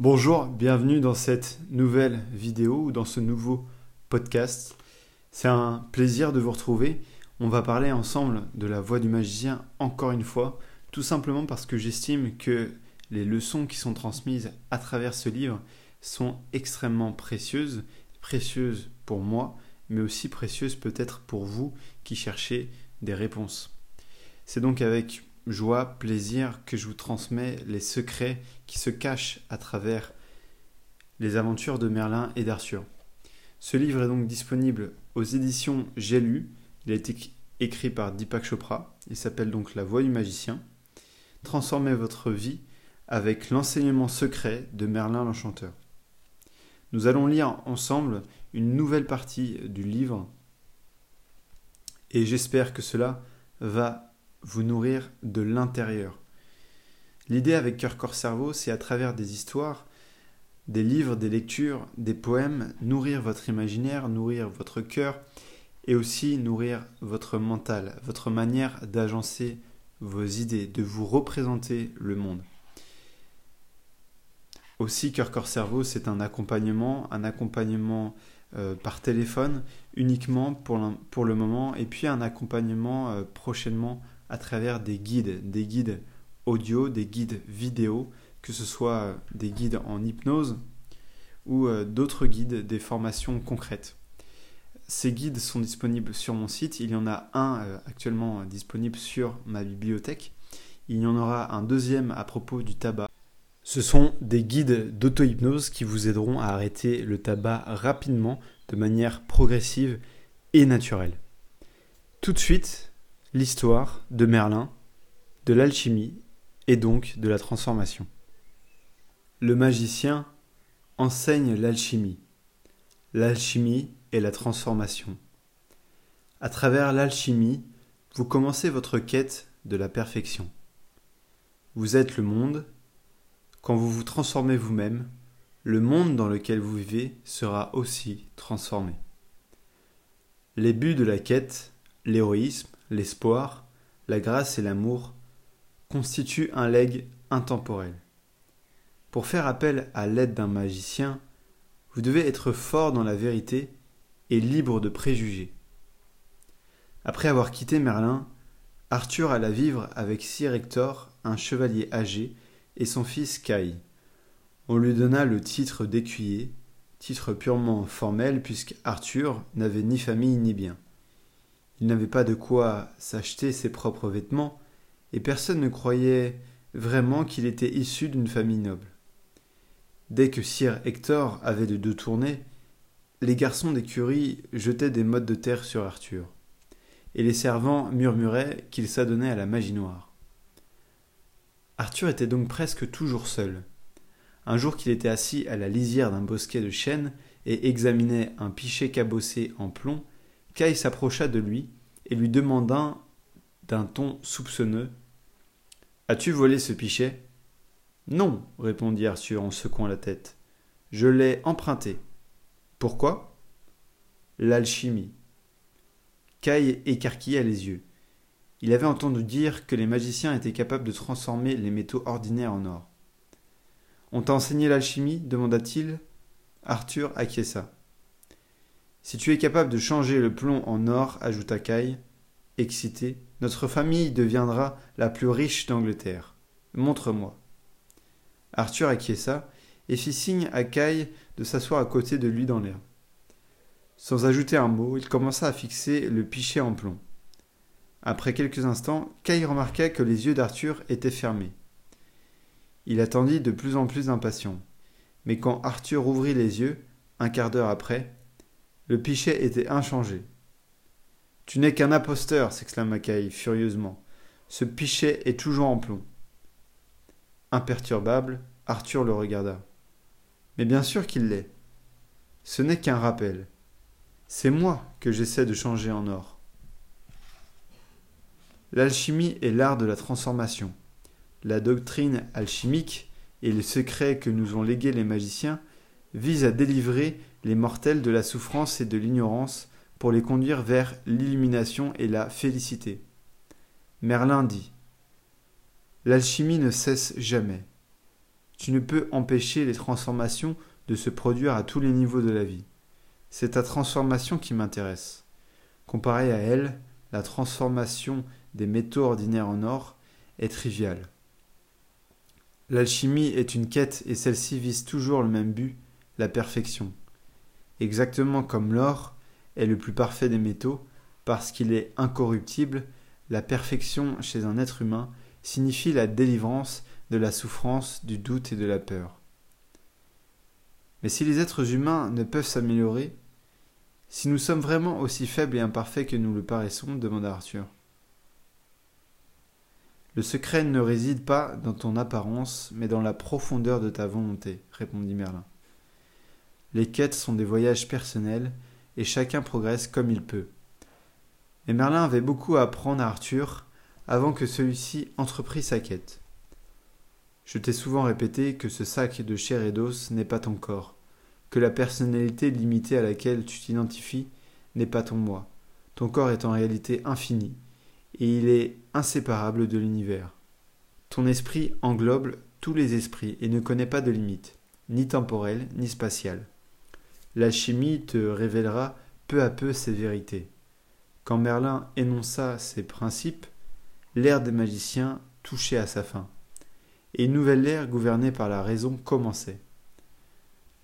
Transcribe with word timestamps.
Bonjour, 0.00 0.46
bienvenue 0.46 1.00
dans 1.00 1.14
cette 1.14 1.58
nouvelle 1.70 2.20
vidéo 2.30 2.84
ou 2.84 2.92
dans 2.92 3.04
ce 3.04 3.18
nouveau 3.18 3.66
podcast. 4.08 4.76
C'est 5.32 5.48
un 5.48 5.88
plaisir 5.90 6.32
de 6.32 6.38
vous 6.38 6.52
retrouver. 6.52 7.00
On 7.40 7.48
va 7.48 7.62
parler 7.62 7.90
ensemble 7.90 8.44
de 8.54 8.68
la 8.68 8.80
voix 8.80 9.00
du 9.00 9.08
magicien 9.08 9.64
encore 9.80 10.12
une 10.12 10.22
fois, 10.22 10.60
tout 10.92 11.02
simplement 11.02 11.46
parce 11.46 11.66
que 11.66 11.76
j'estime 11.76 12.36
que 12.36 12.70
les 13.10 13.24
leçons 13.24 13.66
qui 13.66 13.76
sont 13.76 13.92
transmises 13.92 14.52
à 14.70 14.78
travers 14.78 15.14
ce 15.14 15.30
livre 15.30 15.60
sont 16.00 16.36
extrêmement 16.52 17.10
précieuses, 17.10 17.82
précieuses 18.20 18.92
pour 19.04 19.18
moi, 19.18 19.56
mais 19.88 20.00
aussi 20.00 20.28
précieuses 20.28 20.76
peut-être 20.76 21.22
pour 21.22 21.44
vous 21.44 21.74
qui 22.04 22.14
cherchez 22.14 22.70
des 23.02 23.14
réponses. 23.14 23.76
C'est 24.46 24.60
donc 24.60 24.80
avec 24.80 25.24
joie, 25.52 25.98
plaisir 25.98 26.60
que 26.64 26.76
je 26.76 26.86
vous 26.86 26.94
transmets 26.94 27.56
les 27.66 27.80
secrets 27.80 28.42
qui 28.66 28.78
se 28.78 28.90
cachent 28.90 29.40
à 29.48 29.58
travers 29.58 30.12
les 31.20 31.36
aventures 31.36 31.78
de 31.78 31.88
Merlin 31.88 32.32
et 32.36 32.44
d'Arthur. 32.44 32.84
Ce 33.60 33.76
livre 33.76 34.02
est 34.02 34.08
donc 34.08 34.26
disponible 34.26 34.92
aux 35.14 35.24
éditions 35.24 35.86
J'ai 35.96 36.20
lu. 36.20 36.50
Il 36.86 36.92
a 36.92 36.94
été 36.94 37.16
écrit 37.60 37.90
par 37.90 38.12
Deepak 38.12 38.44
Chopra. 38.44 38.96
Il 39.08 39.16
s'appelle 39.16 39.50
donc 39.50 39.74
La 39.74 39.84
Voix 39.84 40.02
du 40.02 40.10
magicien. 40.10 40.62
Transformez 41.42 41.94
votre 41.94 42.30
vie 42.30 42.60
avec 43.08 43.50
l'enseignement 43.50 44.08
secret 44.08 44.68
de 44.72 44.86
Merlin 44.86 45.24
l'Enchanteur. 45.24 45.72
Nous 46.92 47.06
allons 47.06 47.26
lire 47.26 47.60
ensemble 47.66 48.22
une 48.52 48.76
nouvelle 48.76 49.06
partie 49.06 49.58
du 49.68 49.82
livre 49.82 50.30
et 52.10 52.24
j'espère 52.24 52.72
que 52.72 52.82
cela 52.82 53.22
va 53.60 54.07
vous 54.42 54.62
nourrir 54.62 55.10
de 55.22 55.42
l'intérieur. 55.42 56.18
L'idée 57.28 57.54
avec 57.54 57.76
Cœur, 57.76 57.96
Corps, 57.96 58.14
Cerveau, 58.14 58.52
c'est 58.52 58.70
à 58.70 58.78
travers 58.78 59.14
des 59.14 59.32
histoires, 59.32 59.86
des 60.66 60.82
livres, 60.82 61.16
des 61.16 61.28
lectures, 61.28 61.86
des 61.96 62.14
poèmes, 62.14 62.74
nourrir 62.80 63.22
votre 63.22 63.48
imaginaire, 63.48 64.08
nourrir 64.08 64.48
votre 64.48 64.80
cœur 64.80 65.20
et 65.86 65.94
aussi 65.94 66.36
nourrir 66.38 66.86
votre 67.00 67.38
mental, 67.38 67.98
votre 68.02 68.30
manière 68.30 68.86
d'agencer 68.86 69.58
vos 70.00 70.24
idées, 70.24 70.66
de 70.66 70.82
vous 70.82 71.06
représenter 71.06 71.90
le 71.96 72.14
monde. 72.14 72.42
Aussi, 74.78 75.10
Cœur, 75.10 75.30
Corps, 75.30 75.48
Cerveau, 75.48 75.82
c'est 75.82 76.06
un 76.06 76.20
accompagnement, 76.20 77.12
un 77.12 77.24
accompagnement 77.24 78.14
euh, 78.56 78.74
par 78.76 79.00
téléphone 79.00 79.64
uniquement 79.94 80.54
pour, 80.54 80.78
pour, 81.10 81.24
le 81.24 81.34
moment, 81.34 81.74
et 81.74 81.84
puis 81.84 82.06
un 82.06 82.20
accompagnement 82.20 83.10
euh, 83.10 83.24
prochainement 83.24 84.00
à 84.28 84.38
travers 84.38 84.80
des 84.80 84.98
guides, 84.98 85.50
des 85.50 85.66
guides 85.66 86.00
audio, 86.46 86.88
des 86.88 87.06
guides 87.06 87.40
vidéo, 87.46 88.10
que 88.42 88.52
ce 88.52 88.64
soit 88.64 89.16
des 89.34 89.50
guides 89.50 89.80
en 89.84 90.02
hypnose 90.02 90.58
ou 91.46 91.66
euh, 91.66 91.84
d'autres 91.84 92.26
guides, 92.26 92.66
des 92.66 92.78
formations 92.78 93.40
concrètes. 93.40 93.96
Ces 94.86 95.12
guides 95.12 95.38
sont 95.38 95.60
disponibles 95.60 96.14
sur 96.14 96.34
mon 96.34 96.48
site. 96.48 96.80
Il 96.80 96.90
y 96.90 96.94
en 96.94 97.06
a 97.06 97.30
un 97.34 97.60
euh, 97.60 97.78
actuellement 97.86 98.44
disponible 98.44 98.98
sur 98.98 99.38
ma 99.44 99.64
bibliothèque. 99.64 100.32
Il 100.88 101.00
y 101.00 101.06
en 101.06 101.16
aura 101.16 101.54
un 101.54 101.62
deuxième 101.62 102.10
à 102.12 102.24
propos 102.24 102.62
du 102.62 102.74
tabac. 102.74 103.08
Ce 103.62 103.82
sont 103.82 104.14
des 104.22 104.44
guides 104.44 104.98
d'auto-hypnose 104.98 105.68
qui 105.68 105.84
vous 105.84 106.08
aideront 106.08 106.40
à 106.40 106.46
arrêter 106.46 107.02
le 107.02 107.18
tabac 107.18 107.64
rapidement, 107.66 108.40
de 108.68 108.76
manière 108.76 109.22
progressive 109.24 110.00
et 110.54 110.64
naturelle. 110.64 111.18
Tout 112.22 112.32
de 112.32 112.38
suite, 112.38 112.92
l'histoire 113.34 114.06
de 114.10 114.24
Merlin, 114.24 114.70
de 115.44 115.52
l'alchimie 115.52 116.18
et 116.66 116.76
donc 116.76 117.18
de 117.18 117.28
la 117.28 117.38
transformation. 117.38 118.06
Le 119.40 119.54
magicien 119.54 120.26
enseigne 120.96 121.54
l'alchimie. 121.54 122.18
L'alchimie 123.12 123.94
est 124.12 124.20
la 124.20 124.30
transformation. 124.30 125.16
À 126.40 126.48
travers 126.48 126.92
l'alchimie, 126.92 127.64
vous 128.14 128.24
commencez 128.24 128.70
votre 128.70 128.98
quête 128.98 129.48
de 129.64 129.76
la 129.76 129.88
perfection. 129.88 130.50
Vous 131.74 131.96
êtes 131.96 132.16
le 132.16 132.22
monde. 132.22 132.64
Quand 133.60 133.76
vous 133.76 133.90
vous 133.90 134.04
transformez 134.04 134.56
vous-même, 134.56 135.08
le 135.64 135.80
monde 135.80 136.16
dans 136.16 136.28
lequel 136.28 136.60
vous 136.60 136.76
vivez 136.76 137.18
sera 137.24 137.74
aussi 137.74 138.28
transformé. 138.36 138.94
Les 140.56 140.72
buts 140.72 140.94
de 140.94 141.04
la 141.04 141.18
quête, 141.18 141.72
l'héroïsme, 142.04 142.68
l'espoir, 142.90 143.66
la 144.08 144.20
grâce 144.20 144.58
et 144.58 144.62
l'amour 144.62 145.14
constituent 145.88 146.50
un 146.54 146.68
legs 146.68 147.06
intemporel. 147.30 147.94
Pour 149.10 149.26
faire 149.26 149.46
appel 149.46 149.90
à 149.94 150.06
l'aide 150.06 150.34
d'un 150.34 150.46
magicien, 150.46 151.20
vous 151.94 152.02
devez 152.02 152.26
être 152.26 152.52
fort 152.52 152.92
dans 152.92 153.04
la 153.04 153.14
vérité 153.14 153.70
et 154.30 154.40
libre 154.40 154.80
de 154.80 154.88
préjugés. 154.88 155.52
Après 157.04 157.28
avoir 157.28 157.50
quitté 157.50 157.78
Merlin, 157.78 158.26
Arthur 158.90 159.30
alla 159.30 159.50
vivre 159.50 159.88
avec 159.94 160.22
Sir 160.22 160.54
Hector, 160.54 161.10
un 161.24 161.36
chevalier 161.36 161.88
âgé, 161.92 162.34
et 162.76 162.84
son 162.84 163.04
fils 163.04 163.38
Kai. 163.38 163.74
On 164.68 164.76
lui 164.76 164.94
donna 164.94 165.24
le 165.24 165.40
titre 165.40 165.84
d'écuyer, 165.86 166.52
titre 166.98 167.32
purement 167.32 167.84
formel 167.84 168.42
puisque 168.42 168.74
Arthur 168.84 169.42
n'avait 169.54 169.82
ni 169.82 169.98
famille 169.98 170.36
ni 170.36 170.54
bien. 170.54 170.76
Il 171.80 171.86
n'avait 171.86 172.06
pas 172.06 172.24
de 172.24 172.34
quoi 172.34 172.88
s'acheter 172.98 173.52
ses 173.52 173.70
propres 173.70 174.08
vêtements, 174.08 174.60
et 175.12 175.20
personne 175.20 175.60
ne 175.60 175.68
croyait 175.68 176.40
vraiment 176.74 177.24
qu'il 177.24 177.46
était 177.46 177.72
issu 177.72 178.08
d'une 178.08 178.26
famille 178.26 178.58
noble. 178.58 178.88
Dès 180.10 180.30
que 180.30 180.42
Sir 180.42 180.80
Hector 180.84 181.40
avait 181.42 181.66
de 181.66 181.76
deux 181.76 181.94
tournées, 181.94 182.44
les 183.20 183.36
garçons 183.36 183.72
d'écurie 183.72 184.42
jetaient 184.52 184.90
des 184.90 185.04
mottes 185.04 185.24
de 185.24 185.34
terre 185.34 185.64
sur 185.64 185.84
Arthur, 185.84 186.32
et 187.14 187.22
les 187.22 187.32
servants 187.32 187.90
murmuraient 187.90 188.66
qu'il 188.70 188.88
s'adonnait 188.88 189.30
à 189.30 189.36
la 189.36 189.46
magie 189.46 189.72
noire. 189.72 190.14
Arthur 191.78 192.08
était 192.08 192.26
donc 192.26 192.48
presque 192.48 192.90
toujours 192.90 193.26
seul. 193.26 193.62
Un 194.46 194.56
jour 194.56 194.76
qu'il 194.76 194.90
était 194.90 195.08
assis 195.08 195.46
à 195.46 195.56
la 195.56 195.68
lisière 195.68 196.10
d'un 196.10 196.22
bosquet 196.22 196.60
de 196.60 196.70
chênes 196.70 197.12
et 197.46 197.68
examinait 197.68 198.32
un 198.38 198.50
pichet 198.50 198.90
cabossé 198.90 199.52
en 199.58 199.68
plomb, 199.68 200.02
Kay 200.58 200.74
s'approcha 200.74 201.28
de 201.28 201.38
lui 201.38 201.70
et 202.04 202.16
lui 202.16 202.28
demanda 202.28 202.98
d'un 203.68 203.84
ton 203.84 204.18
soupçonneux 204.22 204.90
As-tu 206.08 206.32
volé 206.32 206.58
ce 206.58 206.72
pichet 206.72 207.28
Non, 208.08 208.44
répondit 208.58 209.06
Arthur 209.06 209.40
en 209.40 209.52
secouant 209.52 209.86
la 209.86 209.96
tête. 209.96 210.36
Je 210.90 211.06
l'ai 211.06 211.40
emprunté. 211.44 212.00
Pourquoi 212.80 213.38
L'alchimie. 214.40 215.12
Kay 216.40 216.82
écarquilla 216.86 217.44
les 217.44 217.68
yeux. 217.68 217.84
Il 218.60 218.72
avait 218.72 218.84
entendu 218.84 219.22
dire 219.22 219.64
que 219.64 219.76
les 219.76 219.86
magiciens 219.86 220.34
étaient 220.34 220.52
capables 220.52 220.82
de 220.82 220.90
transformer 220.90 221.54
les 221.54 221.70
métaux 221.70 222.02
ordinaires 222.04 222.52
en 222.52 222.64
or. 222.64 222.90
On 224.10 224.22
t'a 224.22 224.32
enseigné 224.32 224.68
l'alchimie? 224.68 225.20
demanda-t-il. 225.20 226.00
Arthur 226.64 227.12
acquiesça. 227.14 227.77
Si 229.02 229.16
tu 229.16 229.32
es 229.32 229.38
capable 229.38 229.70
de 229.70 229.78
changer 229.78 230.18
le 230.18 230.34
plomb 230.34 230.62
en 230.66 230.86
or, 230.86 231.18
ajouta 231.20 231.58
Caille, 231.58 231.98
excité, 232.58 233.18
notre 233.40 233.68
famille 233.68 234.10
deviendra 234.10 234.76
la 234.96 235.08
plus 235.08 235.28
riche 235.28 235.66
d'Angleterre. 235.66 236.36
Montre-moi. 236.74 237.38
Arthur 238.52 238.88
acquiesça 238.88 239.50
et 239.88 239.96
fit 239.96 240.12
signe 240.12 240.48
à 240.52 240.64
Caille 240.64 241.08
de 241.36 241.44
s'asseoir 241.44 241.80
à 241.80 241.86
côté 241.86 242.18
de 242.18 242.28
lui 242.28 242.46
dans 242.46 242.60
l'air. 242.60 242.78
Sans 243.96 244.26
ajouter 244.26 244.56
un 244.56 244.68
mot, 244.68 244.96
il 244.96 245.08
commença 245.08 245.46
à 245.46 245.52
fixer 245.52 246.08
le 246.08 246.24
pichet 246.24 246.60
en 246.60 246.74
plomb. 246.74 246.98
Après 248.02 248.32
quelques 248.32 248.64
instants, 248.64 249.12
Caille 249.24 249.44
remarqua 249.44 249.88
que 249.88 250.02
les 250.02 250.26
yeux 250.26 250.34
d'Arthur 250.34 250.82
étaient 250.88 251.10
fermés. 251.10 251.52
Il 252.86 253.00
attendit 253.00 253.40
de 253.40 253.50
plus 253.50 253.76
en 253.76 253.86
plus 253.86 254.08
impatient. 254.08 254.60
Mais 255.24 255.38
quand 255.38 255.60
Arthur 255.62 256.06
ouvrit 256.06 256.34
les 256.34 256.60
yeux, 256.60 256.84
un 257.18 257.28
quart 257.28 257.50
d'heure 257.50 257.68
après, 257.68 258.14
le 258.88 259.00
pichet 259.00 259.44
était 259.44 259.68
inchangé. 259.68 260.24
Tu 261.46 261.58
n'es 261.58 261.74
qu'un 261.74 261.92
imposteur, 261.92 262.52
s'exclama 262.52 262.98
Caï 262.98 263.30
furieusement. 263.30 264.02
Ce 264.48 264.64
pichet 264.64 265.22
est 265.26 265.38
toujours 265.38 265.68
en 265.68 265.78
plomb. 265.78 266.02
Imperturbable, 267.52 268.40
Arthur 268.66 269.04
le 269.04 269.12
regarda. 269.12 269.64
Mais 270.56 270.64
bien 270.64 270.82
sûr 270.82 271.06
qu'il 271.06 271.28
l'est. 271.28 271.50
Ce 272.44 272.62
n'est 272.62 272.80
qu'un 272.80 272.98
rappel. 272.98 273.46
C'est 274.26 274.50
moi 274.50 274.84
que 275.00 275.12
j'essaie 275.12 275.46
de 275.46 275.54
changer 275.54 275.90
en 275.90 276.06
or. 276.06 276.38
L'alchimie 278.72 279.38
est 279.40 279.50
l'art 279.50 279.78
de 279.78 279.86
la 279.86 279.96
transformation. 279.96 280.72
La 281.44 281.60
doctrine 281.60 282.26
alchimique 282.34 283.10
et 283.42 283.52
les 283.52 283.62
secrets 283.62 284.18
que 284.18 284.28
nous 284.30 284.56
ont 284.56 284.62
légués 284.62 284.92
les 284.92 285.04
magiciens 285.04 285.60
visent 286.12 286.44
à 286.44 286.50
délivrer 286.50 287.20
les 287.44 287.54
mortels 287.54 288.02
de 288.02 288.10
la 288.10 288.22
souffrance 288.22 288.80
et 288.80 288.86
de 288.86 288.98
l'ignorance 288.98 289.68
pour 289.98 290.12
les 290.12 290.22
conduire 290.22 290.62
vers 290.62 290.94
l'illumination 291.06 291.92
et 291.98 292.08
la 292.08 292.30
félicité. 292.30 293.02
Merlin 294.02 294.44
dit 294.44 294.72
L'alchimie 296.04 296.58
ne 296.58 296.70
cesse 296.70 297.14
jamais. 297.16 297.64
tu 298.56 298.72
ne 298.72 298.80
peux 298.80 299.08
empêcher 299.12 299.64
les 299.64 299.74
transformations 299.74 300.56
de 300.88 300.96
se 300.96 301.10
produire 301.10 301.54
à 301.54 301.62
tous 301.62 301.80
les 301.80 301.92
niveaux 301.92 302.22
de 302.22 302.30
la 302.30 302.44
vie. 302.44 302.64
C'est 303.30 303.50
ta 303.50 303.62
transformation 303.62 304.38
qui 304.38 304.54
m'intéresse. 304.54 305.24
Comparée 305.86 306.32
à 306.32 306.38
elle, 306.38 306.80
la 307.12 307.22
transformation 307.22 308.24
des 308.54 308.66
métaux 308.66 309.04
ordinaires 309.04 309.48
en 309.48 309.62
or 309.62 309.96
est 310.38 310.48
triviale. 310.48 311.08
L'alchimie 312.70 313.28
est 313.28 313.54
une 313.54 313.68
quête 313.68 314.02
et 314.06 314.14
celle-ci 314.14 314.58
vise 314.58 314.84
toujours 314.84 315.22
le 315.22 315.28
même 315.28 315.52
but, 315.52 315.76
la 316.18 316.28
perfection. 316.28 316.92
Exactement 317.80 318.42
comme 318.42 318.72
l'or 318.72 319.16
est 319.56 319.66
le 319.66 319.78
plus 319.78 319.92
parfait 319.92 320.28
des 320.28 320.38
métaux, 320.38 320.86
parce 321.24 321.52
qu'il 321.52 321.72
est 321.72 321.92
incorruptible, 321.96 322.86
la 323.30 323.42
perfection 323.42 324.20
chez 324.22 324.44
un 324.44 324.58
être 324.58 324.82
humain 324.82 325.10
signifie 325.42 325.92
la 325.92 326.06
délivrance 326.06 326.84
de 327.10 327.16
la 327.16 327.32
souffrance, 327.32 328.04
du 328.04 328.18
doute 328.18 328.52
et 328.52 328.56
de 328.56 328.64
la 328.64 328.78
peur. 328.78 329.20
Mais 331.02 331.08
si 331.08 331.24
les 331.24 331.38
êtres 331.38 331.72
humains 331.72 332.10
ne 332.10 332.24
peuvent 332.24 332.46
s'améliorer, 332.46 333.16
si 334.08 334.28
nous 334.28 334.38
sommes 334.38 334.60
vraiment 334.60 335.00
aussi 335.00 335.26
faibles 335.26 335.56
et 335.56 335.60
imparfaits 335.60 336.08
que 336.08 336.16
nous 336.16 336.34
le 336.34 336.42
paraissons, 336.42 336.94
demanda 336.96 337.30
Arthur. 337.30 337.66
Le 340.14 340.22
secret 340.22 340.64
ne 340.64 340.80
réside 340.80 341.24
pas 341.24 341.56
dans 341.56 341.74
ton 341.74 341.96
apparence, 341.96 342.70
mais 342.74 342.88
dans 342.88 343.02
la 343.02 343.12
profondeur 343.12 343.80
de 343.80 343.90
ta 343.90 344.06
volonté, 344.06 344.64
répondit 344.72 345.14
Merlin. 345.14 345.44
Les 346.74 346.86
quêtes 346.86 347.14
sont 347.14 347.32
des 347.32 347.44
voyages 347.44 347.88
personnels, 347.88 348.52
et 348.96 349.04
chacun 349.04 349.42
progresse 349.42 349.86
comme 349.86 350.10
il 350.10 350.22
peut. 350.22 350.48
Mais 351.66 351.74
Merlin 351.74 352.04
avait 352.04 352.20
beaucoup 352.20 352.56
à 352.56 352.62
apprendre 352.62 353.02
à 353.02 353.06
Arthur 353.06 353.66
avant 354.06 354.32
que 354.32 354.46
celui-ci 354.46 355.08
entreprît 355.16 355.62
sa 355.62 355.80
quête. 355.80 356.20
Je 357.44 357.58
t'ai 357.58 357.72
souvent 357.72 358.02
répété 358.02 358.56
que 358.56 358.68
ce 358.68 358.84
sac 358.84 359.22
de 359.22 359.36
chair 359.36 359.62
et 359.62 359.72
d'os 359.72 360.10
n'est 360.10 360.24
pas 360.24 360.40
ton 360.40 360.54
corps, 360.54 360.96
que 361.50 361.58
la 361.58 361.70
personnalité 361.70 362.50
limitée 362.50 362.98
à 362.98 363.02
laquelle 363.02 363.44
tu 363.44 363.60
t'identifies 363.60 364.28
n'est 364.74 364.86
pas 364.86 365.02
ton 365.02 365.16
moi. 365.16 365.48
Ton 365.94 366.08
corps 366.08 366.30
est 366.30 366.44
en 366.44 366.50
réalité 366.50 367.00
infini, 367.04 367.54
et 368.18 368.38
il 368.38 368.48
est 368.48 368.76
inséparable 368.94 369.68
de 369.68 369.78
l'univers. 369.78 370.34
Ton 371.08 371.26
esprit 371.26 371.72
englobe 371.82 372.36
tous 372.60 372.74
les 372.74 372.94
esprits 372.94 373.38
et 373.40 373.48
ne 373.48 373.60
connaît 373.60 373.86
pas 373.86 374.00
de 374.00 374.10
limite, 374.10 374.58
ni 374.88 375.08
temporelle 375.08 375.68
ni 375.76 375.88
spatiale. 375.88 376.46
L'alchimie 377.38 378.00
te 378.00 378.18
révélera 378.18 378.96
peu 379.28 379.44
à 379.44 379.48
peu 379.48 379.72
ces 379.72 379.92
vérités. 379.92 380.48
Quand 381.22 381.38
Merlin 381.38 381.88
énonça 381.94 382.58
ces 382.58 382.82
principes, 382.82 383.46
l'ère 384.16 384.40
des 384.40 384.50
magiciens 384.50 385.20
touchait 385.44 385.76
à 385.76 385.86
sa 385.86 386.02
fin, 386.02 386.26
et 387.14 387.26
une 387.26 387.34
nouvelle 387.34 387.64
ère 387.64 387.86
gouvernée 387.86 388.32
par 388.32 388.48
la 388.48 388.64
raison 388.64 388.98
commençait. 389.04 389.60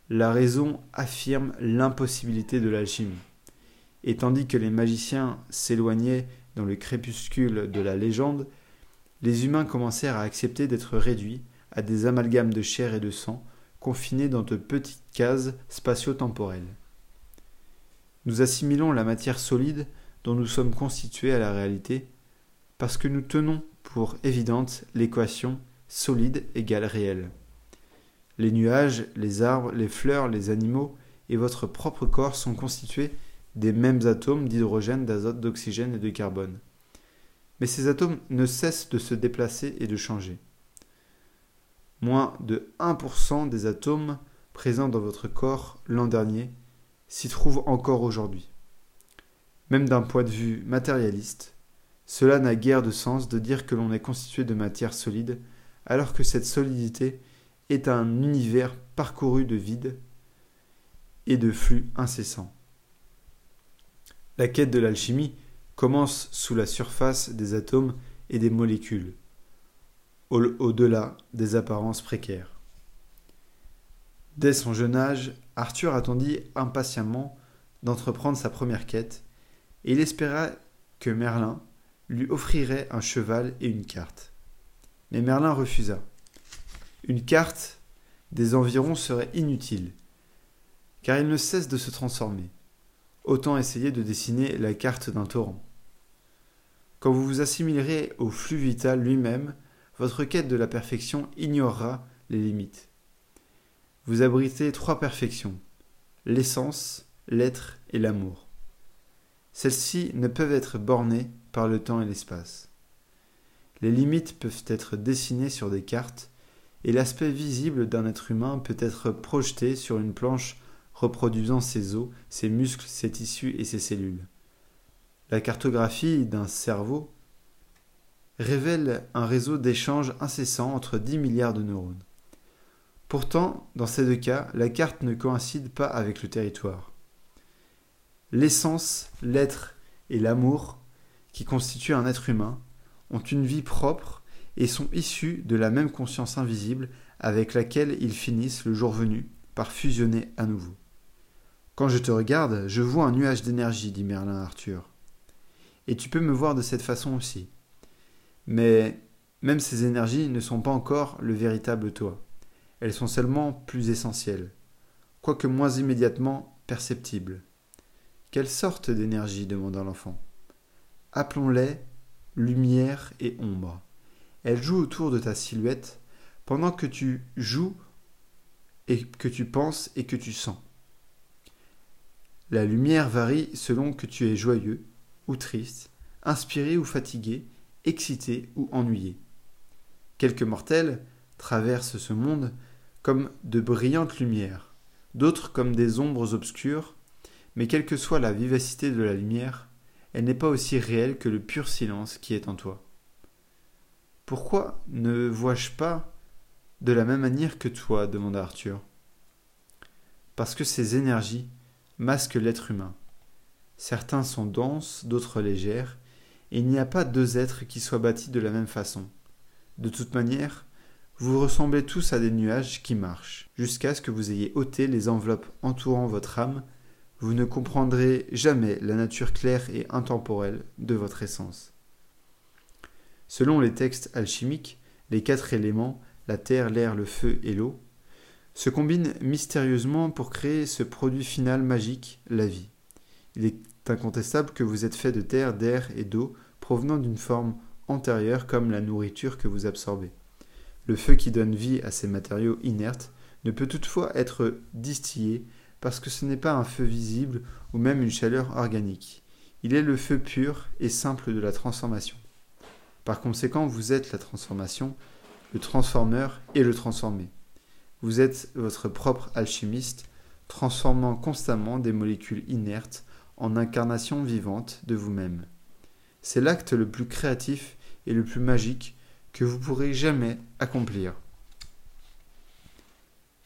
La 0.09 0.31
raison 0.31 0.79
affirme 0.93 1.55
l'impossibilité 1.59 2.61
de 2.61 2.69
l'alchimie, 2.69 3.19
et 4.05 4.17
tandis 4.17 4.47
que 4.47 4.57
les 4.57 4.71
magiciens 4.71 5.41
s'éloignaient 5.51 6.29
dans 6.55 6.65
le 6.65 6.77
crépuscule 6.77 7.69
de 7.69 7.81
la 7.81 7.97
légende, 7.97 8.47
les 9.23 9.45
humains 9.45 9.65
commencèrent 9.65 10.19
à 10.19 10.23
accepter 10.23 10.69
d'être 10.69 10.99
réduits 10.99 11.43
à 11.73 11.83
des 11.83 12.07
amalgames 12.07 12.55
de 12.55 12.63
chair 12.63 12.95
et 12.95 13.01
de 13.01 13.11
sang, 13.11 13.45
confinés 13.85 14.31
dans 14.31 14.43
de 14.43 14.57
petites 14.57 15.05
cases 15.13 15.53
spatio-temporelles. 15.69 16.75
Nous 18.25 18.41
assimilons 18.41 18.93
la 18.93 19.05
matière 19.05 19.39
solide 19.39 19.87
dont 20.25 20.35
nous 20.35 20.47
sommes 20.47 20.75
constitués 20.75 21.35
à 21.35 21.39
la 21.39 21.53
réalité, 21.53 22.09
parce 22.79 22.97
que 22.97 23.09
nous 23.09 23.21
tenons 23.21 23.63
pour 23.83 24.17
évidente 24.25 24.85
l'équation 24.95 25.61
solide 25.87 26.47
égale 26.55 26.87
réel. 26.87 27.29
Les 28.39 28.53
nuages, 28.53 29.05
les 29.17 29.43
arbres, 29.43 29.71
les 29.73 29.89
fleurs, 29.89 30.29
les 30.29 30.49
animaux 30.49 30.97
et 31.29 31.37
votre 31.37 31.67
propre 31.67 32.07
corps 32.07 32.37
sont 32.37 32.55
constitués 32.55 33.11
des 33.55 33.75
mêmes 33.75 34.07
atomes 34.07 34.49
d'hydrogène, 34.49 35.05
d'azote, 35.05 35.41
d'oxygène 35.41 35.97
et 35.97 35.99
de 35.99 36.09
carbone. 36.09 36.59
Mais 37.61 37.67
ces 37.67 37.87
atomes 37.87 38.17
ne 38.31 38.47
cessent 38.47 38.89
de 38.89 38.99
se 38.99 39.13
déplacer 39.15 39.77
et 39.79 39.87
de 39.87 39.97
changer. 39.97 40.39
Moins 42.05 42.35
de 42.41 42.75
1% 42.81 43.49
des 43.49 43.65
atomes 43.65 44.19
présents 44.53 44.91
dans 44.91 45.01
votre 45.01 45.27
corps 45.27 45.83
l'an 45.87 46.07
dernier 46.07 46.53
s'y 47.09 47.31
trouvent 47.31 47.63
encore 47.65 48.03
aujourd'hui. 48.03 48.53
Même 49.71 49.89
d'un 49.89 50.03
point 50.03 50.23
de 50.23 50.29
vue 50.29 50.63
matérialiste, 50.67 51.57
cela 52.05 52.39
n'a 52.41 52.57
guère 52.57 52.83
de 52.83 52.91
sens 52.91 53.27
de 53.31 53.39
dire 53.39 53.65
que 53.65 53.75
l'on 53.75 53.91
est 53.91 54.01
constitué 54.01 54.45
de 54.45 54.53
matière 54.53 54.93
solide, 54.93 55.41
alors 55.87 56.13
que 56.13 56.23
cette 56.23 56.45
solidité 56.45 57.23
est 57.71 57.89
un 57.89 58.23
univers 58.23 58.77
parcouru 58.97 59.47
de 59.47 59.57
vide 59.57 59.99
et 61.25 61.39
de 61.39 61.51
flux 61.51 61.91
incessants. 61.97 62.55
La 64.37 64.49
quête 64.49 64.71
de 64.71 64.79
l'alchimie 64.79 65.37
commence 65.75 66.29
sous 66.33 66.55
la 66.55 66.67
surface 66.67 67.31
des 67.31 67.55
atomes 67.55 67.95
et 68.29 68.39
des 68.39 68.51
molécules, 68.51 69.15
au-delà 70.31 71.17
des 71.33 71.57
apparences 71.57 72.03
précaires. 72.03 72.61
Dès 74.37 74.53
son 74.53 74.75
jeune 74.75 74.97
âge, 74.97 75.33
Arthur 75.55 75.95
attendit 75.95 76.41
impatiemment 76.57 77.39
d'entreprendre 77.83 78.37
sa 78.37 78.51
première 78.51 78.87
quête, 78.87 79.23
et 79.85 79.93
il 79.93 80.01
espéra 80.01 80.51
que 80.99 81.11
Merlin 81.11 81.63
lui 82.09 82.29
offrirait 82.31 82.89
un 82.91 83.01
cheval 83.01 83.55
et 83.61 83.69
une 83.69 83.87
carte. 83.87 84.33
Mais 85.11 85.23
Merlin 85.23 85.53
refusa. 85.53 86.03
Une 87.07 87.25
carte 87.25 87.81
des 88.33 88.55
environs 88.55 88.95
serait 88.95 89.31
inutile, 89.35 89.93
car 91.03 91.19
il 91.19 91.29
ne 91.29 91.37
cesse 91.37 91.69
de 91.69 91.77
se 91.77 91.91
transformer. 91.91 92.51
Autant 93.23 93.57
essayer 93.57 93.93
de 93.93 94.03
dessiner 94.03 94.59
la 94.59 94.75
carte 94.75 95.11
d'un 95.11 95.27
torrent. 95.27 95.63
Quand 96.99 97.13
vous 97.13 97.25
vous 97.25 97.41
assimilerez 97.41 98.13
au 98.19 98.31
flux 98.31 98.57
vital 98.57 99.01
lui-même, 99.01 99.55
votre 99.99 100.25
quête 100.25 100.49
de 100.49 100.57
la 100.57 100.67
perfection 100.67 101.29
ignorera 101.37 102.07
les 102.31 102.39
limites. 102.39 102.89
Vous 104.07 104.23
abritez 104.23 104.73
trois 104.73 105.01
perfections 105.01 105.59
l'essence, 106.27 107.07
l'être 107.29 107.79
et 107.91 107.99
l'amour. 107.99 108.49
Celles-ci 109.53 110.11
ne 110.15 110.27
peuvent 110.27 110.53
être 110.53 110.79
bornées 110.79 111.31
par 111.53 111.69
le 111.69 111.79
temps 111.79 112.01
et 112.01 112.07
l'espace. 112.07 112.71
Les 113.83 113.91
limites 113.91 114.39
peuvent 114.39 114.65
être 114.67 114.97
dessinées 114.97 115.51
sur 115.51 115.71
des 115.71 115.83
cartes, 115.83 116.31
et 116.85 116.93
l'aspect 116.93 117.31
visible 117.31 117.89
d'un 117.89 118.07
être 118.07 118.31
humain 118.31 118.59
peut 118.59 118.77
être 118.79 119.11
projeté 119.11 119.77
sur 119.77 119.99
une 119.99 120.15
planche 120.15 120.59
reproduisant 120.93 121.61
ses 121.61 121.95
os, 121.95 122.09
ses 122.29 122.49
muscles, 122.49 122.87
ses 122.87 123.11
tissus 123.11 123.55
et 123.59 123.65
ses 123.65 123.79
cellules. 123.79 124.27
La 125.31 125.41
cartographie 125.41 126.27
d'un 126.27 126.47
cerveau 126.47 127.14
révèle 128.39 129.07
un 129.15 129.27
réseau 129.27 129.59
d'échanges 129.59 130.15
incessants 130.21 130.75
entre 130.75 130.99
10 130.99 131.19
milliards 131.19 131.55
de 131.55 131.63
neurones. 131.63 132.03
Pourtant, 133.09 133.71
dans 133.77 133.87
ces 133.87 134.05
deux 134.05 134.17
cas, 134.17 134.49
la 134.55 134.69
carte 134.69 135.03
ne 135.03 135.15
coïncide 135.15 135.71
pas 135.71 135.87
avec 135.87 136.23
le 136.23 136.29
territoire. 136.29 136.93
L'essence, 138.33 139.11
l'être 139.23 139.77
et 140.11 140.19
l'amour, 140.19 140.81
qui 141.33 141.45
constituent 141.45 141.95
un 141.95 142.07
être 142.07 142.29
humain, 142.29 142.61
ont 143.11 143.21
une 143.21 143.47
vie 143.47 143.63
propre 143.63 144.23
et 144.57 144.67
sont 144.67 144.89
issus 144.93 145.43
de 145.45 145.57
la 145.57 145.71
même 145.71 145.91
conscience 145.91 146.39
invisible 146.39 146.89
avec 147.21 147.55
laquelle 147.55 147.97
ils 148.01 148.13
finissent 148.13 148.65
le 148.65 148.75
jour 148.75 148.93
venu 148.93 149.29
par 149.55 149.71
fusionner 149.71 150.33
à 150.37 150.47
nouveau. 150.47 150.75
Quand 151.75 151.89
je 151.89 151.99
te 151.99 152.11
regarde, 152.11 152.67
je 152.69 152.83
vois 152.83 153.07
un 153.07 153.13
nuage 153.13 153.43
d'énergie, 153.43 153.93
dit 153.93 154.05
Merlin 154.05 154.43
Arthur. 154.43 154.89
Et 155.87 155.97
tu 155.97 156.09
peux 156.09 156.21
me 156.21 156.33
voir 156.33 156.55
de 156.55 156.63
cette 156.63 156.83
façon 156.83 157.15
aussi. 157.15 157.49
Mais 158.47 159.01
même 159.43 159.61
ces 159.61 159.85
énergies 159.85 160.29
ne 160.29 160.41
sont 160.41 160.61
pas 160.61 160.71
encore 160.71 161.19
le 161.21 161.35
véritable 161.35 161.93
toi. 161.93 162.25
Elles 162.81 162.93
sont 162.93 163.07
seulement 163.07 163.53
plus 163.53 163.91
essentielles, 163.91 164.51
quoique 165.21 165.47
moins 165.47 165.71
immédiatement 165.71 166.59
perceptibles. 166.67 167.43
Quelle 168.31 168.49
sorte 168.49 168.91
d'énergie? 168.91 169.47
demanda 169.47 169.85
l'enfant. 169.85 170.21
Appelons-les 171.13 171.79
lumière 172.37 173.13
et 173.21 173.37
ombre. 173.39 173.81
Elles 174.43 174.63
jouent 174.63 174.81
autour 174.81 175.11
de 175.11 175.19
ta 175.19 175.35
silhouette 175.35 176.01
pendant 176.45 176.73
que 176.73 176.87
tu 176.87 177.25
joues 177.37 177.77
et 178.89 179.05
que 179.05 179.29
tu 179.29 179.45
penses 179.45 179.91
et 179.97 180.05
que 180.05 180.17
tu 180.17 180.33
sens. 180.33 180.59
La 182.51 182.65
lumière 182.65 183.09
varie 183.09 183.51
selon 183.55 183.93
que 183.93 184.07
tu 184.07 184.27
es 184.27 184.37
joyeux 184.37 184.85
ou 185.27 185.37
triste, 185.37 185.91
inspiré 186.23 186.77
ou 186.77 186.85
fatigué, 186.85 187.47
excité 187.85 188.51
ou 188.57 188.69
ennuyé. 188.73 189.19
Quelques 190.19 190.43
mortels 190.43 191.05
traversent 191.39 191.99
ce 191.99 192.13
monde 192.13 192.53
comme 193.03 193.31
de 193.43 193.61
brillantes 193.61 194.19
lumières, 194.19 194.75
d'autres 195.15 195.53
comme 195.53 195.75
des 195.75 196.01
ombres 196.01 196.35
obscures, 196.35 196.97
mais 197.57 197.67
quelle 197.67 197.87
que 197.87 197.97
soit 197.97 198.21
la 198.21 198.33
vivacité 198.33 198.91
de 198.91 199.03
la 199.03 199.15
lumière, 199.15 199.69
elle 200.13 200.25
n'est 200.25 200.35
pas 200.35 200.49
aussi 200.49 200.79
réelle 200.79 201.19
que 201.19 201.29
le 201.29 201.41
pur 201.41 201.69
silence 201.69 202.19
qui 202.19 202.35
est 202.35 202.49
en 202.49 202.55
toi. 202.55 202.83
Pourquoi 204.27 204.83
ne 204.89 205.29
vois-je 205.29 205.71
pas 205.73 206.15
De 206.81 206.93
la 206.93 207.05
même 207.05 207.21
manière 207.21 207.59
que 207.59 207.69
toi, 207.69 208.07
demanda 208.07 208.43
Arthur. 208.43 208.81
Parce 210.37 210.55
que 210.55 210.65
ces 210.65 210.97
énergies 210.97 211.49
masquent 211.99 212.35
l'être 212.35 212.71
humain. 212.71 212.95
Certains 213.77 214.23
sont 214.23 214.47
denses, 214.47 215.05
d'autres 215.05 215.41
légères, 215.41 215.99
il 216.59 216.67
n'y 216.67 216.79
a 216.79 216.87
pas 216.87 217.05
deux 217.05 217.37
êtres 217.37 217.67
qui 217.67 217.81
soient 217.81 217.99
bâtis 217.99 218.31
de 218.31 218.39
la 218.39 218.51
même 218.51 218.69
façon. 218.69 219.09
De 219.79 219.89
toute 219.89 220.15
manière, 220.15 220.67
vous 221.19 221.41
ressemblez 221.41 221.85
tous 221.85 222.13
à 222.13 222.21
des 222.21 222.31
nuages 222.31 222.83
qui 222.83 222.95
marchent, 222.95 223.51
jusqu'à 223.57 223.95
ce 223.95 224.01
que 224.01 224.13
vous 224.13 224.31
ayez 224.31 224.53
ôté 224.55 224.87
les 224.87 225.09
enveloppes 225.09 225.47
entourant 225.63 226.07
votre 226.07 226.39
âme, 226.39 226.63
vous 227.19 227.35
ne 227.35 227.45
comprendrez 227.45 228.27
jamais 228.31 228.79
la 228.81 228.95
nature 228.95 229.33
claire 229.33 229.69
et 229.71 229.87
intemporelle 229.91 230.63
de 230.79 230.95
votre 230.95 231.23
essence. 231.23 231.73
Selon 233.27 233.59
les 233.59 233.75
textes 233.75 234.11
alchimiques, 234.15 234.81
les 235.11 235.23
quatre 235.23 235.55
éléments, 235.55 236.01
la 236.29 236.39
terre, 236.39 236.71
l'air, 236.71 236.95
le 236.95 237.05
feu 237.05 237.41
et 237.43 237.55
l'eau, 237.55 237.81
se 238.55 238.71
combinent 238.71 239.15
mystérieusement 239.21 240.11
pour 240.11 240.31
créer 240.31 240.67
ce 240.67 240.85
produit 240.85 241.25
final 241.25 241.63
magique, 241.63 242.21
la 242.29 242.47
vie. 242.47 242.69
Il 243.35 243.45
est 243.45 243.59
incontestable 243.89 244.51
que 244.51 244.63
vous 244.63 244.85
êtes 244.85 244.95
fait 244.95 245.11
de 245.11 245.21
terre, 245.21 245.55
d'air 245.55 245.91
et 245.97 246.05
d'eau 246.05 246.37
provenant 246.65 246.97
d'une 246.97 247.19
forme 247.19 247.57
antérieure 247.89 248.47
comme 248.47 248.71
la 248.71 248.81
nourriture 248.81 249.37
que 249.37 249.49
vous 249.49 249.67
absorbez. 249.67 250.11
Le 250.87 250.97
feu 250.97 251.15
qui 251.15 251.31
donne 251.31 251.55
vie 251.55 251.83
à 251.83 251.91
ces 251.91 252.09
matériaux 252.09 252.59
inertes 252.63 253.13
ne 253.45 253.51
peut 253.51 253.67
toutefois 253.67 254.17
être 254.17 254.61
distillé 254.73 255.47
parce 255.83 256.01
que 256.01 256.09
ce 256.09 256.25
n'est 256.25 256.39
pas 256.39 256.55
un 256.55 256.65
feu 256.65 256.85
visible 256.85 257.43
ou 257.75 257.79
même 257.79 258.01
une 258.01 258.11
chaleur 258.11 258.57
organique. 258.57 259.25
Il 259.63 259.75
est 259.75 259.83
le 259.83 259.99
feu 259.99 260.19
pur 260.19 260.69
et 260.81 260.89
simple 260.89 261.35
de 261.35 261.39
la 261.39 261.53
transformation. 261.53 262.17
Par 263.05 263.21
conséquent, 263.21 263.67
vous 263.67 263.93
êtes 263.93 264.11
la 264.13 264.19
transformation, 264.19 264.97
le 265.53 265.61
transformeur 265.61 266.41
et 266.55 266.65
le 266.65 266.73
transformé. 266.73 267.29
Vous 268.01 268.23
êtes 268.23 268.51
votre 268.55 268.89
propre 268.89 269.31
alchimiste, 269.35 270.07
transformant 270.49 271.15
constamment 271.15 271.79
des 271.79 271.93
molécules 271.93 272.43
inertes 272.49 273.05
en 273.37 273.55
incarnations 273.55 274.23
vivantes 274.23 274.81
de 274.87 274.95
vous-même. 274.95 275.45
C'est 276.27 276.41
l'acte 276.41 276.73
le 276.73 276.89
plus 276.89 277.05
créatif 277.05 277.77
et 278.07 278.15
le 278.15 278.25
plus 278.25 278.41
magique 278.41 278.97
que 279.35 279.45
vous 279.45 279.59
pourrez 279.59 279.93
jamais 279.93 280.39
accomplir. 280.59 281.13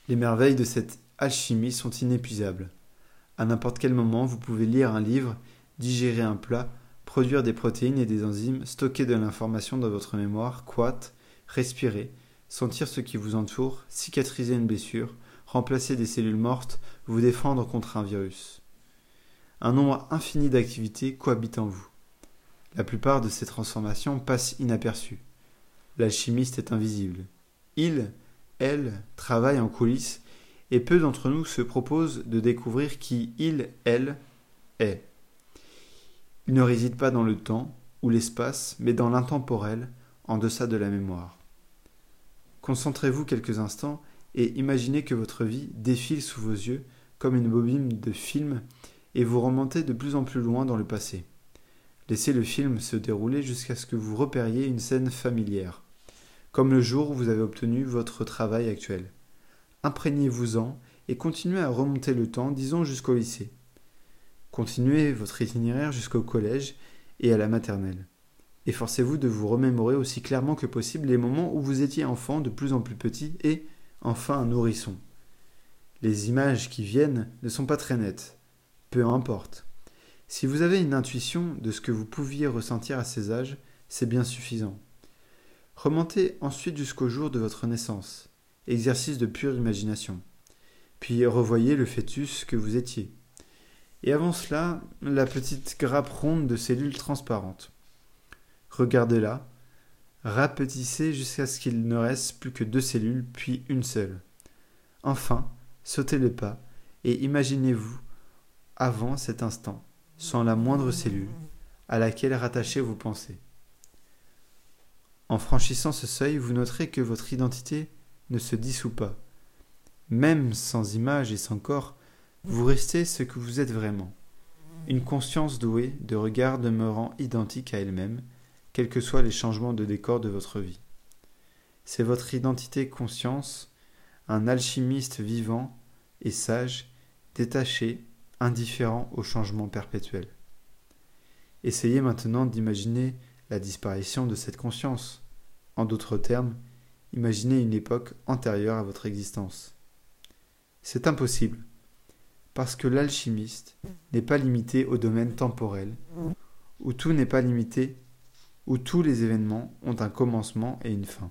Les 0.09 0.15
merveilles 0.15 0.55
de 0.55 0.63
cette 0.63 1.01
alchimie 1.19 1.73
sont 1.73 1.91
inépuisables. 1.91 2.71
À 3.37 3.47
n'importe 3.47 3.81
quel 3.81 3.95
moment, 3.95 4.27
vous 4.27 4.39
pouvez 4.39 4.65
lire 4.65 4.95
un 4.95 5.01
livre, 5.01 5.35
digérer 5.81 6.23
un 6.23 6.37
plat, 6.37 6.73
produire 7.05 7.43
des 7.43 7.53
protéines 7.53 7.99
et 7.99 8.07
des 8.07 8.23
enzymes, 8.23 8.65
stocker 8.65 9.07
de 9.07 9.15
l'information 9.17 9.77
dans 9.77 9.91
votre 9.91 10.17
mémoire, 10.17 10.65
croître, 10.65 11.15
respirer, 11.49 12.13
sentir 12.49 12.87
ce 12.87 13.01
qui 13.01 13.17
vous 13.17 13.35
entoure, 13.35 13.85
cicatriser 13.89 14.55
une 14.55 14.69
blessure, 14.69 15.17
remplacer 15.47 15.97
des 15.97 16.07
cellules 16.07 16.37
mortes, 16.37 16.79
vous 17.07 17.21
défendre 17.21 17.67
contre 17.67 17.97
un 17.97 18.05
virus. 18.05 18.63
Un 19.61 19.73
nombre 19.73 20.07
infini 20.13 20.49
d'activités 20.49 21.17
cohabitent 21.17 21.59
en 21.59 21.67
vous. 21.67 21.88
La 22.77 22.85
plupart 22.85 23.21
de 23.21 23.29
ces 23.29 23.47
transformations 23.47 24.21
passent 24.21 24.57
inaperçues. 24.59 25.19
L'alchimiste 25.97 26.59
est 26.59 26.73
invisible. 26.73 27.25
Il, 27.77 28.13
elle, 28.59 29.03
travaille 29.17 29.59
en 29.59 29.69
coulisses 29.69 30.23
et 30.71 30.81
peu 30.81 30.99
d'entre 30.99 31.31
nous 31.31 31.45
se 31.45 31.63
proposent 31.63 32.25
de 32.27 32.41
découvrir 32.41 32.99
qui 32.99 33.33
il, 33.39 33.71
elle 33.85 34.17
est. 34.79 35.05
Il 36.47 36.55
ne 36.55 36.63
réside 36.63 36.97
pas 36.97 37.11
dans 37.11 37.23
le 37.23 37.37
temps 37.37 37.75
ou 38.03 38.11
l'espace, 38.11 38.77
mais 38.79 38.93
dans 38.93 39.11
l'intemporel, 39.11 39.91
en 40.25 40.39
deçà 40.39 40.67
de 40.67 40.77
la 40.77 40.89
mémoire. 40.89 41.39
Concentrez-vous 42.61 43.25
quelques 43.25 43.59
instants 43.59 44.03
et 44.35 44.59
imaginez 44.59 45.05
que 45.05 45.15
votre 45.15 45.45
vie 45.45 45.71
défile 45.75 46.23
sous 46.23 46.41
vos 46.41 46.53
yeux 46.53 46.85
comme 47.19 47.35
une 47.35 47.49
bobine 47.49 47.89
de 47.89 48.13
film 48.13 48.63
et 49.15 49.25
vous 49.25 49.41
remontez 49.41 49.83
de 49.83 49.93
plus 49.93 50.15
en 50.15 50.25
plus 50.25 50.41
loin 50.41 50.65
dans 50.65 50.77
le 50.77 50.85
passé. 50.85 51.25
Laissez 52.09 52.33
le 52.33 52.43
film 52.43 52.81
se 52.81 52.97
dérouler 52.97 53.43
jusqu'à 53.43 53.75
ce 53.75 53.85
que 53.85 53.97
vous 53.97 54.17
repériez 54.17 54.67
une 54.67 54.79
scène 54.79 55.11
familière, 55.11 55.83
comme 56.53 56.71
le 56.71 56.81
jour 56.81 57.11
où 57.11 57.15
vous 57.15 57.29
avez 57.29 57.43
obtenu 57.43 57.85
votre 57.85 58.25
travail 58.25 58.71
actuel. 58.71 59.13
Imprégnez-vous-en 59.83 60.81
et 61.09 61.19
continuez 61.19 61.61
à 61.61 61.69
remonter 61.69 62.15
le 62.15 62.31
temps, 62.31 62.51
disons 62.51 62.85
jusqu'au 62.85 63.15
lycée. 63.15 63.53
Continuez 64.51 65.13
votre 65.13 65.43
itinéraire 65.43 65.93
jusqu'au 65.93 66.23
collège 66.23 66.77
et 67.21 67.33
à 67.33 67.37
la 67.37 67.47
maternelle. 67.47 68.07
Efforcez-vous 68.65 69.19
de 69.19 69.29
vous 69.29 69.49
remémorer 69.49 69.95
aussi 69.95 70.23
clairement 70.23 70.55
que 70.55 70.67
possible 70.67 71.09
les 71.09 71.17
moments 71.19 71.55
où 71.55 71.61
vous 71.61 71.83
étiez 71.83 72.07
enfant 72.07 72.41
de 72.41 72.51
plus 72.51 72.73
en 72.73 72.81
plus 72.81 72.97
petit 72.97 73.37
et, 73.45 73.67
enfin, 74.01 74.39
un 74.39 74.47
nourrisson. 74.47 74.97
Les 76.01 76.31
images 76.31 76.71
qui 76.71 76.83
viennent 76.83 77.31
ne 77.43 77.49
sont 77.51 77.67
pas 77.67 77.77
très 77.77 77.97
nettes. 77.99 78.39
Peu 78.91 79.07
importe. 79.07 79.68
Si 80.31 80.47
vous 80.47 80.61
avez 80.61 80.83
une 80.83 80.93
intuition 80.93 81.57
de 81.59 81.71
ce 81.71 81.81
que 81.81 81.91
vous 81.91 82.05
pouviez 82.05 82.47
ressentir 82.47 82.99
à 82.99 83.05
ces 83.05 83.31
âges, 83.31 83.57
c'est 83.89 84.07
bien 84.07 84.25
suffisant. 84.25 84.79
Remontez 85.75 86.37
ensuite 86.43 86.77
jusqu'au 86.77 87.09
jour 87.09 87.31
de 87.31 87.39
votre 87.39 87.67
naissance, 87.67 88.29
exercice 88.67 89.17
de 89.17 89.25
pure 89.25 89.57
imagination. 89.57 90.21
Puis 91.01 91.25
revoyez 91.25 91.77
le 91.77 91.87
fœtus 91.87 92.45
que 92.45 92.57
vous 92.57 92.77
étiez. 92.77 93.11
Et 94.03 94.13
avant 94.13 94.33
cela, 94.33 94.83
la 95.01 95.25
petite 95.25 95.77
grappe 95.81 96.11
ronde 96.11 96.47
de 96.47 96.57
cellules 96.57 96.97
transparentes. 96.97 97.73
Regardez-la, 98.69 99.49
rapetissez 100.25 101.15
jusqu'à 101.15 101.47
ce 101.47 101.59
qu'il 101.59 101.89
ne 101.89 101.97
reste 101.97 102.39
plus 102.39 102.53
que 102.53 102.65
deux 102.65 102.83
cellules, 102.83 103.25
puis 103.25 103.65
une 103.71 103.83
seule. 103.83 104.21
Enfin, 105.03 105.51
sautez 105.85 106.19
le 106.19 106.33
pas 106.33 106.61
et 107.05 107.25
imaginez-vous 107.25 107.99
avant 108.77 109.17
cet 109.17 109.43
instant 109.43 109.88
sans 110.19 110.43
la 110.43 110.57
moindre 110.57 110.91
cellule 110.91 111.31
à 111.89 111.99
laquelle 111.99 112.35
rattacher 112.35 112.81
vos 112.81 112.95
pensées. 112.95 113.39
En 115.29 115.39
franchissant 115.39 115.93
ce 115.93 116.07
seuil, 116.07 116.39
vous 116.39 116.53
noterez 116.53 116.91
que 116.91 117.01
votre 117.01 117.33
identité 117.33 117.91
ne 118.31 118.39
se 118.39 118.57
dissout 118.57 118.95
pas. 118.95 119.17
Même 120.11 120.53
sans 120.55 120.95
image 120.95 121.33
et 121.33 121.37
sans 121.37 121.59
corps, 121.59 121.97
vous 122.45 122.65
restez 122.65 123.05
ce 123.05 123.23
que 123.23 123.39
vous 123.39 123.61
êtes 123.61 123.71
vraiment. 123.71 124.13
Une 124.87 125.03
conscience 125.03 125.59
douée 125.59 125.95
de 126.01 126.17
regard 126.17 126.59
demeurant 126.59 127.13
identique 127.19 127.75
à 127.75 127.79
elle-même, 127.79 128.23
quels 128.73 128.89
que 128.89 129.01
soient 129.01 129.23
les 129.23 129.31
changements 129.31 129.75
de 129.75 129.85
décor 129.85 130.21
de 130.21 130.29
votre 130.29 130.61
vie. 130.61 130.81
C'est 131.85 132.03
votre 132.03 132.33
identité 132.35 132.89
conscience, 132.89 133.73
un 134.29 134.49
alchimiste 134.49 135.21
vivant 135.21 135.79
et 136.23 136.31
sage, 136.31 136.91
détaché 137.35 138.08
indifférent 138.41 139.11
au 139.15 139.23
changement 139.23 139.69
perpétuel. 139.69 140.29
Essayez 141.65 142.01
maintenant 142.01 142.47
d'imaginer 142.47 143.17
la 143.51 143.59
disparition 143.59 144.27
de 144.27 144.35
cette 144.35 144.57
conscience. 144.57 145.25
En 145.77 145.85
d'autres 145.85 146.19
termes, 146.19 146.57
imaginez 147.13 147.61
une 147.61 147.75
époque 147.75 148.15
antérieure 148.27 148.77
à 148.77 148.83
votre 148.83 149.07
existence. 149.07 149.75
C'est 150.83 151.07
impossible, 151.07 151.59
parce 152.55 152.77
que 152.77 152.89
l'alchimiste 152.89 153.79
n'est 154.13 154.23
pas 154.23 154.39
limité 154.39 154.85
au 154.85 154.99
domaine 154.99 155.35
temporel, 155.35 155.97
où 156.81 156.93
tout 156.93 157.13
n'est 157.13 157.27
pas 157.27 157.41
limité, 157.41 157.97
où 158.67 158.79
tous 158.79 159.03
les 159.03 159.25
événements 159.25 159.75
ont 159.83 160.01
un 160.01 160.11
commencement 160.11 160.79
et 160.85 160.93
une 160.93 161.05
fin. 161.05 161.31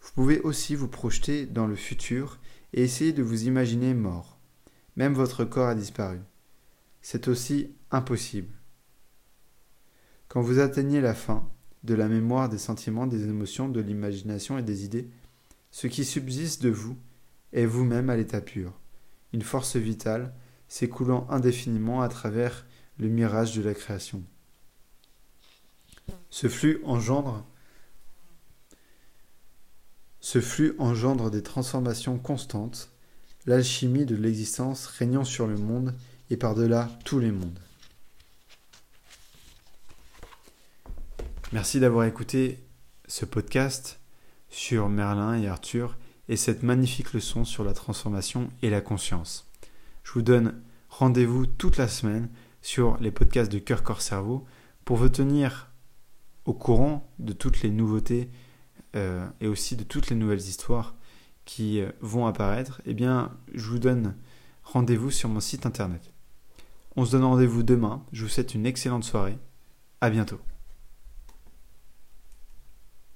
Vous 0.00 0.12
pouvez 0.14 0.40
aussi 0.40 0.74
vous 0.74 0.88
projeter 0.88 1.46
dans 1.46 1.66
le 1.66 1.76
futur 1.76 2.38
et 2.72 2.82
essayer 2.82 3.12
de 3.12 3.22
vous 3.22 3.46
imaginer 3.46 3.94
mort. 3.94 4.37
Même 4.98 5.14
votre 5.14 5.44
corps 5.44 5.68
a 5.68 5.76
disparu. 5.76 6.18
C'est 7.02 7.28
aussi 7.28 7.70
impossible. 7.92 8.52
Quand 10.26 10.40
vous 10.40 10.58
atteignez 10.58 11.00
la 11.00 11.14
fin 11.14 11.48
de 11.84 11.94
la 11.94 12.08
mémoire 12.08 12.48
des 12.48 12.58
sentiments, 12.58 13.06
des 13.06 13.22
émotions, 13.22 13.68
de 13.68 13.80
l'imagination 13.80 14.58
et 14.58 14.62
des 14.62 14.84
idées, 14.84 15.08
ce 15.70 15.86
qui 15.86 16.04
subsiste 16.04 16.62
de 16.64 16.70
vous 16.70 16.96
est 17.52 17.64
vous-même 17.64 18.10
à 18.10 18.16
l'état 18.16 18.40
pur, 18.40 18.72
une 19.32 19.42
force 19.42 19.76
vitale 19.76 20.34
s'écoulant 20.66 21.28
indéfiniment 21.30 22.02
à 22.02 22.08
travers 22.08 22.66
le 22.98 23.06
mirage 23.06 23.54
de 23.54 23.62
la 23.62 23.74
création. 23.74 24.24
Ce 26.28 26.48
flux 26.48 26.80
engendre 26.84 27.46
ce 30.18 30.40
flux 30.40 30.74
engendre 30.78 31.30
des 31.30 31.44
transformations 31.44 32.18
constantes 32.18 32.90
l'alchimie 33.48 34.04
de 34.04 34.14
l'existence 34.14 34.86
régnant 34.86 35.24
sur 35.24 35.46
le 35.46 35.56
monde 35.56 35.94
et 36.28 36.36
par-delà 36.36 36.90
tous 37.06 37.18
les 37.18 37.32
mondes. 37.32 37.58
Merci 41.52 41.80
d'avoir 41.80 42.04
écouté 42.04 42.58
ce 43.06 43.24
podcast 43.24 44.00
sur 44.50 44.90
Merlin 44.90 45.40
et 45.40 45.48
Arthur 45.48 45.96
et 46.28 46.36
cette 46.36 46.62
magnifique 46.62 47.14
leçon 47.14 47.46
sur 47.46 47.64
la 47.64 47.72
transformation 47.72 48.50
et 48.60 48.68
la 48.68 48.82
conscience. 48.82 49.50
Je 50.04 50.12
vous 50.12 50.22
donne 50.22 50.60
rendez-vous 50.90 51.46
toute 51.46 51.78
la 51.78 51.88
semaine 51.88 52.28
sur 52.60 52.98
les 53.00 53.10
podcasts 53.10 53.50
de 53.50 53.58
Cœur 53.58 53.82
Corps 53.82 54.02
Cerveau 54.02 54.44
pour 54.84 54.98
vous 54.98 55.08
tenir 55.08 55.70
au 56.44 56.52
courant 56.52 57.10
de 57.18 57.32
toutes 57.32 57.62
les 57.62 57.70
nouveautés 57.70 58.28
euh, 58.94 59.26
et 59.40 59.46
aussi 59.46 59.74
de 59.74 59.84
toutes 59.84 60.10
les 60.10 60.16
nouvelles 60.16 60.38
histoires 60.38 60.97
qui 61.48 61.80
vont 62.02 62.26
apparaître, 62.26 62.82
eh 62.84 62.92
bien, 62.92 63.32
je 63.54 63.70
vous 63.70 63.78
donne 63.78 64.14
rendez-vous 64.64 65.10
sur 65.10 65.30
mon 65.30 65.40
site 65.40 65.64
internet. 65.64 66.12
On 66.94 67.06
se 67.06 67.12
donne 67.12 67.24
rendez-vous 67.24 67.62
demain. 67.62 68.04
Je 68.12 68.24
vous 68.24 68.28
souhaite 68.28 68.54
une 68.54 68.66
excellente 68.66 69.04
soirée. 69.04 69.38
À 70.02 70.10
bientôt. 70.10 70.38